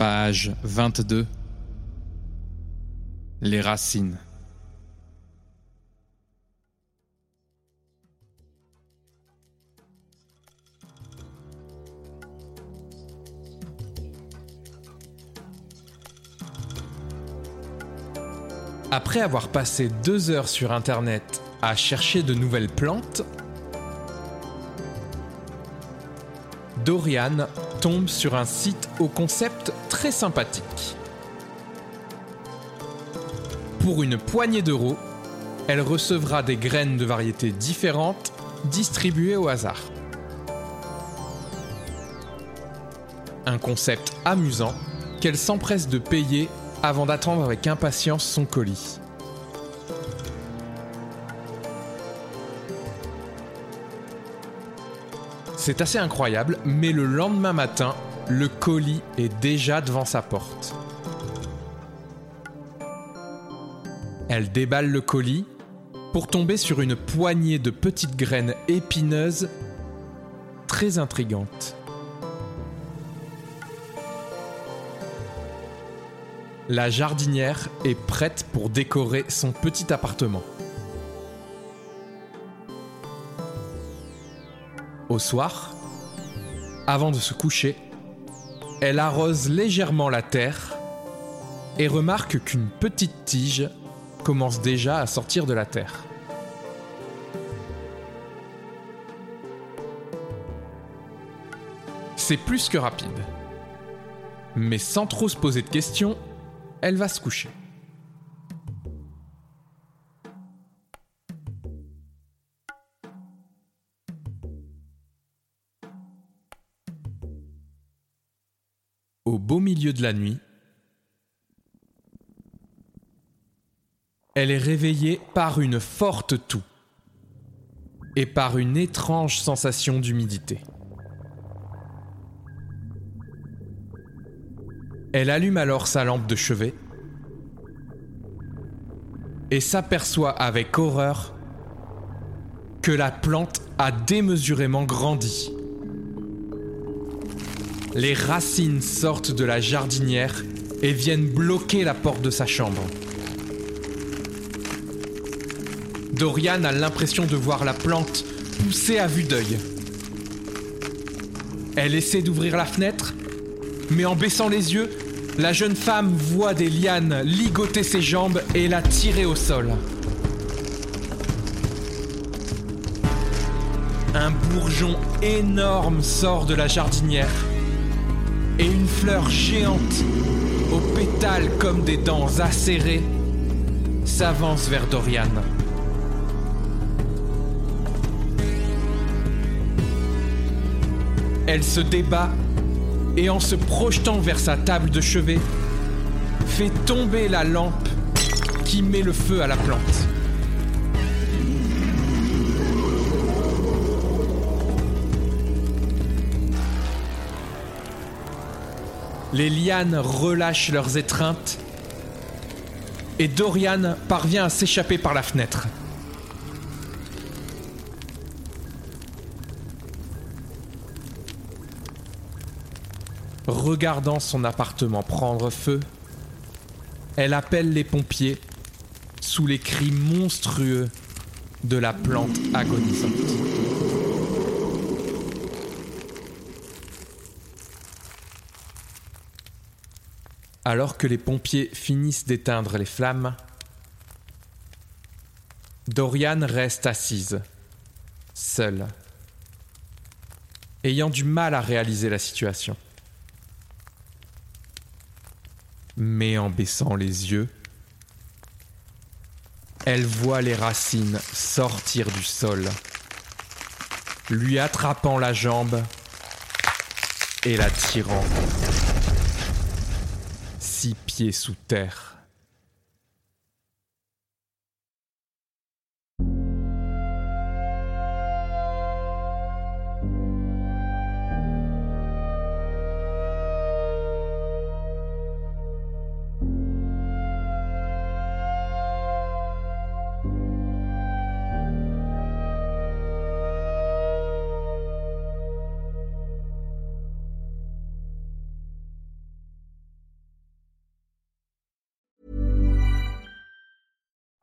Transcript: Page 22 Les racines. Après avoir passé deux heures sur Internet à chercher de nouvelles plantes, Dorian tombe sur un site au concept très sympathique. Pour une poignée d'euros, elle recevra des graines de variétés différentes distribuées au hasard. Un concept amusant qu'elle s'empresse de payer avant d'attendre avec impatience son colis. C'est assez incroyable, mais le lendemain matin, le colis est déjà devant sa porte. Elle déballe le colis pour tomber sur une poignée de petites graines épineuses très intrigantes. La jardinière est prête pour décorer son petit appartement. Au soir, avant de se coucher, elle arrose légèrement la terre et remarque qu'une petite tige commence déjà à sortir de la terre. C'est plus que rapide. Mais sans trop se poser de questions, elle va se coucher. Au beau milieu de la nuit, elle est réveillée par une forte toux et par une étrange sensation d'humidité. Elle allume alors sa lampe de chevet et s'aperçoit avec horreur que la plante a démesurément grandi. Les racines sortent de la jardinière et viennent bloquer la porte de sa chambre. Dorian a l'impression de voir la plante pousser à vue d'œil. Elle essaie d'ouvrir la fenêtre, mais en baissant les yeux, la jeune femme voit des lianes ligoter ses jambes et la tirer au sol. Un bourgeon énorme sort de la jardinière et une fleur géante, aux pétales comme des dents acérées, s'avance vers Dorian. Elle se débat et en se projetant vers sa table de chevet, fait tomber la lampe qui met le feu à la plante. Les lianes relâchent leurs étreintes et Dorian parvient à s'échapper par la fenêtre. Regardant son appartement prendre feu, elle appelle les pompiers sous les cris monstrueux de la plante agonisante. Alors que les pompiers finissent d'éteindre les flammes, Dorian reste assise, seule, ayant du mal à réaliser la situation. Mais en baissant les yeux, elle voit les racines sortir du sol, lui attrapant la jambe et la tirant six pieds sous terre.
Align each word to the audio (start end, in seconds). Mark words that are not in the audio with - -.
Page 0.00 0.52
22 0.62 1.26
Les 3.42 3.60
racines. 3.60 4.16
Après 18.90 19.20
avoir 19.20 19.48
passé 19.48 19.90
deux 20.02 20.30
heures 20.30 20.48
sur 20.48 20.72
Internet 20.72 21.42
à 21.60 21.76
chercher 21.76 22.22
de 22.22 22.32
nouvelles 22.32 22.70
plantes, 22.70 23.20
Dorian 26.90 27.46
tombe 27.80 28.08
sur 28.08 28.34
un 28.34 28.44
site 28.44 28.90
au 28.98 29.06
concept 29.06 29.72
très 29.88 30.10
sympathique. 30.10 30.96
Pour 33.78 34.02
une 34.02 34.18
poignée 34.18 34.60
d'euros, 34.60 34.96
elle 35.68 35.82
recevra 35.82 36.42
des 36.42 36.56
graines 36.56 36.96
de 36.96 37.04
variétés 37.04 37.52
différentes 37.52 38.32
distribuées 38.64 39.36
au 39.36 39.46
hasard. 39.46 39.78
Un 43.46 43.58
concept 43.58 44.12
amusant 44.24 44.74
qu'elle 45.20 45.38
s'empresse 45.38 45.88
de 45.88 45.98
payer 45.98 46.48
avant 46.82 47.06
d'attendre 47.06 47.44
avec 47.44 47.68
impatience 47.68 48.24
son 48.24 48.46
colis. 48.46 48.98
C'est 55.70 55.82
assez 55.82 55.98
incroyable, 55.98 56.58
mais 56.64 56.90
le 56.90 57.04
lendemain 57.04 57.52
matin, 57.52 57.94
le 58.28 58.48
colis 58.48 59.02
est 59.18 59.32
déjà 59.40 59.80
devant 59.80 60.04
sa 60.04 60.20
porte. 60.20 60.74
Elle 64.28 64.50
déballe 64.50 64.88
le 64.88 65.00
colis 65.00 65.46
pour 66.12 66.26
tomber 66.26 66.56
sur 66.56 66.80
une 66.80 66.96
poignée 66.96 67.60
de 67.60 67.70
petites 67.70 68.16
graines 68.16 68.56
épineuses 68.66 69.48
très 70.66 70.98
intrigantes. 70.98 71.76
La 76.68 76.90
jardinière 76.90 77.68
est 77.84 77.94
prête 77.94 78.44
pour 78.52 78.70
décorer 78.70 79.24
son 79.28 79.52
petit 79.52 79.92
appartement. 79.92 80.42
Au 85.10 85.18
soir, 85.18 85.74
avant 86.86 87.10
de 87.10 87.18
se 87.18 87.34
coucher, 87.34 87.74
elle 88.80 89.00
arrose 89.00 89.48
légèrement 89.48 90.08
la 90.08 90.22
terre 90.22 90.76
et 91.78 91.88
remarque 91.88 92.38
qu'une 92.44 92.68
petite 92.68 93.24
tige 93.24 93.68
commence 94.22 94.60
déjà 94.62 95.00
à 95.00 95.08
sortir 95.08 95.46
de 95.46 95.52
la 95.52 95.66
terre. 95.66 96.04
C'est 102.14 102.36
plus 102.36 102.68
que 102.68 102.78
rapide. 102.78 103.08
Mais 104.54 104.78
sans 104.78 105.06
trop 105.06 105.28
se 105.28 105.36
poser 105.36 105.62
de 105.62 105.68
questions, 105.68 106.16
elle 106.82 106.96
va 106.96 107.08
se 107.08 107.20
coucher. 107.20 107.50
Au 119.30 119.38
beau 119.38 119.60
milieu 119.60 119.92
de 119.92 120.02
la 120.02 120.12
nuit, 120.12 120.38
elle 124.34 124.50
est 124.50 124.58
réveillée 124.58 125.20
par 125.34 125.60
une 125.60 125.78
forte 125.78 126.48
toux 126.48 126.64
et 128.16 128.26
par 128.26 128.58
une 128.58 128.76
étrange 128.76 129.38
sensation 129.38 130.00
d'humidité. 130.00 130.58
Elle 135.12 135.30
allume 135.30 135.58
alors 135.58 135.86
sa 135.86 136.02
lampe 136.02 136.26
de 136.26 136.34
chevet 136.34 136.74
et 139.52 139.60
s'aperçoit 139.60 140.32
avec 140.32 140.76
horreur 140.76 141.38
que 142.82 142.90
la 142.90 143.12
plante 143.12 143.62
a 143.78 143.92
démesurément 143.92 144.82
grandi. 144.82 145.52
Les 147.94 148.14
racines 148.14 148.80
sortent 148.80 149.32
de 149.32 149.44
la 149.44 149.60
jardinière 149.60 150.44
et 150.80 150.92
viennent 150.92 151.26
bloquer 151.26 151.82
la 151.82 151.92
porte 151.92 152.22
de 152.22 152.30
sa 152.30 152.46
chambre. 152.46 152.82
Dorian 156.12 156.62
a 156.62 156.70
l'impression 156.70 157.26
de 157.26 157.34
voir 157.34 157.64
la 157.64 157.72
plante 157.74 158.24
pousser 158.62 158.98
à 158.98 159.08
vue 159.08 159.24
d'œil. 159.24 159.58
Elle 161.74 161.96
essaie 161.96 162.22
d'ouvrir 162.22 162.56
la 162.56 162.64
fenêtre, 162.64 163.12
mais 163.90 164.04
en 164.04 164.14
baissant 164.14 164.48
les 164.48 164.72
yeux, 164.72 164.88
la 165.36 165.52
jeune 165.52 165.74
femme 165.74 166.14
voit 166.14 166.54
des 166.54 166.70
lianes 166.70 167.22
ligoter 167.24 167.82
ses 167.82 168.02
jambes 168.02 168.40
et 168.54 168.68
la 168.68 168.82
tirer 168.82 169.24
au 169.24 169.34
sol. 169.34 169.72
Un 174.14 174.30
bourgeon 174.30 174.96
énorme 175.22 176.02
sort 176.02 176.46
de 176.46 176.54
la 176.54 176.68
jardinière 176.68 177.49
et 178.60 178.66
une 178.66 178.86
fleur 178.86 179.30
géante, 179.30 180.04
aux 180.70 180.80
pétales 180.94 181.48
comme 181.58 181.82
des 181.82 181.96
dents 181.96 182.26
acérées, 182.38 183.02
s'avance 184.04 184.68
vers 184.68 184.86
Dorian. 184.86 185.30
Elle 191.46 191.64
se 191.64 191.80
débat 191.80 192.28
et 193.16 193.30
en 193.30 193.40
se 193.40 193.54
projetant 193.54 194.20
vers 194.20 194.38
sa 194.38 194.58
table 194.58 194.90
de 194.90 195.00
chevet, 195.00 195.40
fait 196.46 196.70
tomber 196.84 197.28
la 197.28 197.44
lampe 197.44 197.88
qui 198.66 198.82
met 198.82 199.02
le 199.02 199.12
feu 199.12 199.40
à 199.40 199.46
la 199.46 199.56
plante. 199.56 199.80
Les 209.32 209.48
lianes 209.48 209.96
relâchent 209.96 210.72
leurs 210.72 210.96
étreintes 210.96 211.58
et 213.18 213.28
Dorian 213.28 213.94
parvient 214.08 214.44
à 214.44 214.48
s'échapper 214.48 214.98
par 214.98 215.14
la 215.14 215.22
fenêtre. 215.22 215.68
Regardant 223.46 224.20
son 224.20 224.44
appartement 224.44 225.02
prendre 225.02 225.50
feu, 225.50 225.80
elle 227.16 227.34
appelle 227.34 227.72
les 227.72 227.84
pompiers 227.84 228.38
sous 229.20 229.46
les 229.46 229.58
cris 229.58 229.90
monstrueux 229.90 230.88
de 231.64 231.76
la 231.76 231.92
plante 231.92 232.38
agonisante. 232.54 233.49
Alors 240.64 240.98
que 240.98 241.06
les 241.06 241.18
pompiers 241.18 241.70
finissent 241.72 242.26
d'éteindre 242.26 242.76
les 242.76 242.84
flammes, 242.84 243.34
Dorian 245.88 246.40
reste 246.42 246.86
assise, 246.86 247.40
seule, 248.34 248.86
ayant 250.84 251.10
du 251.10 251.24
mal 251.24 251.54
à 251.54 251.60
réaliser 251.60 252.10
la 252.10 252.18
situation. 252.18 252.76
Mais 255.96 256.36
en 256.36 256.50
baissant 256.50 256.94
les 256.94 257.32
yeux, 257.32 257.48
elle 259.86 260.04
voit 260.04 260.42
les 260.42 260.54
racines 260.54 261.18
sortir 261.32 262.10
du 262.10 262.22
sol, 262.22 262.68
lui 264.28 264.58
attrapant 264.58 265.18
la 265.18 265.32
jambe 265.32 265.82
et 267.44 267.56
la 267.56 267.70
tirant 267.70 268.24
six 270.80 270.94
pieds 271.06 271.32
sous 271.32 271.54
terre. 271.68 272.19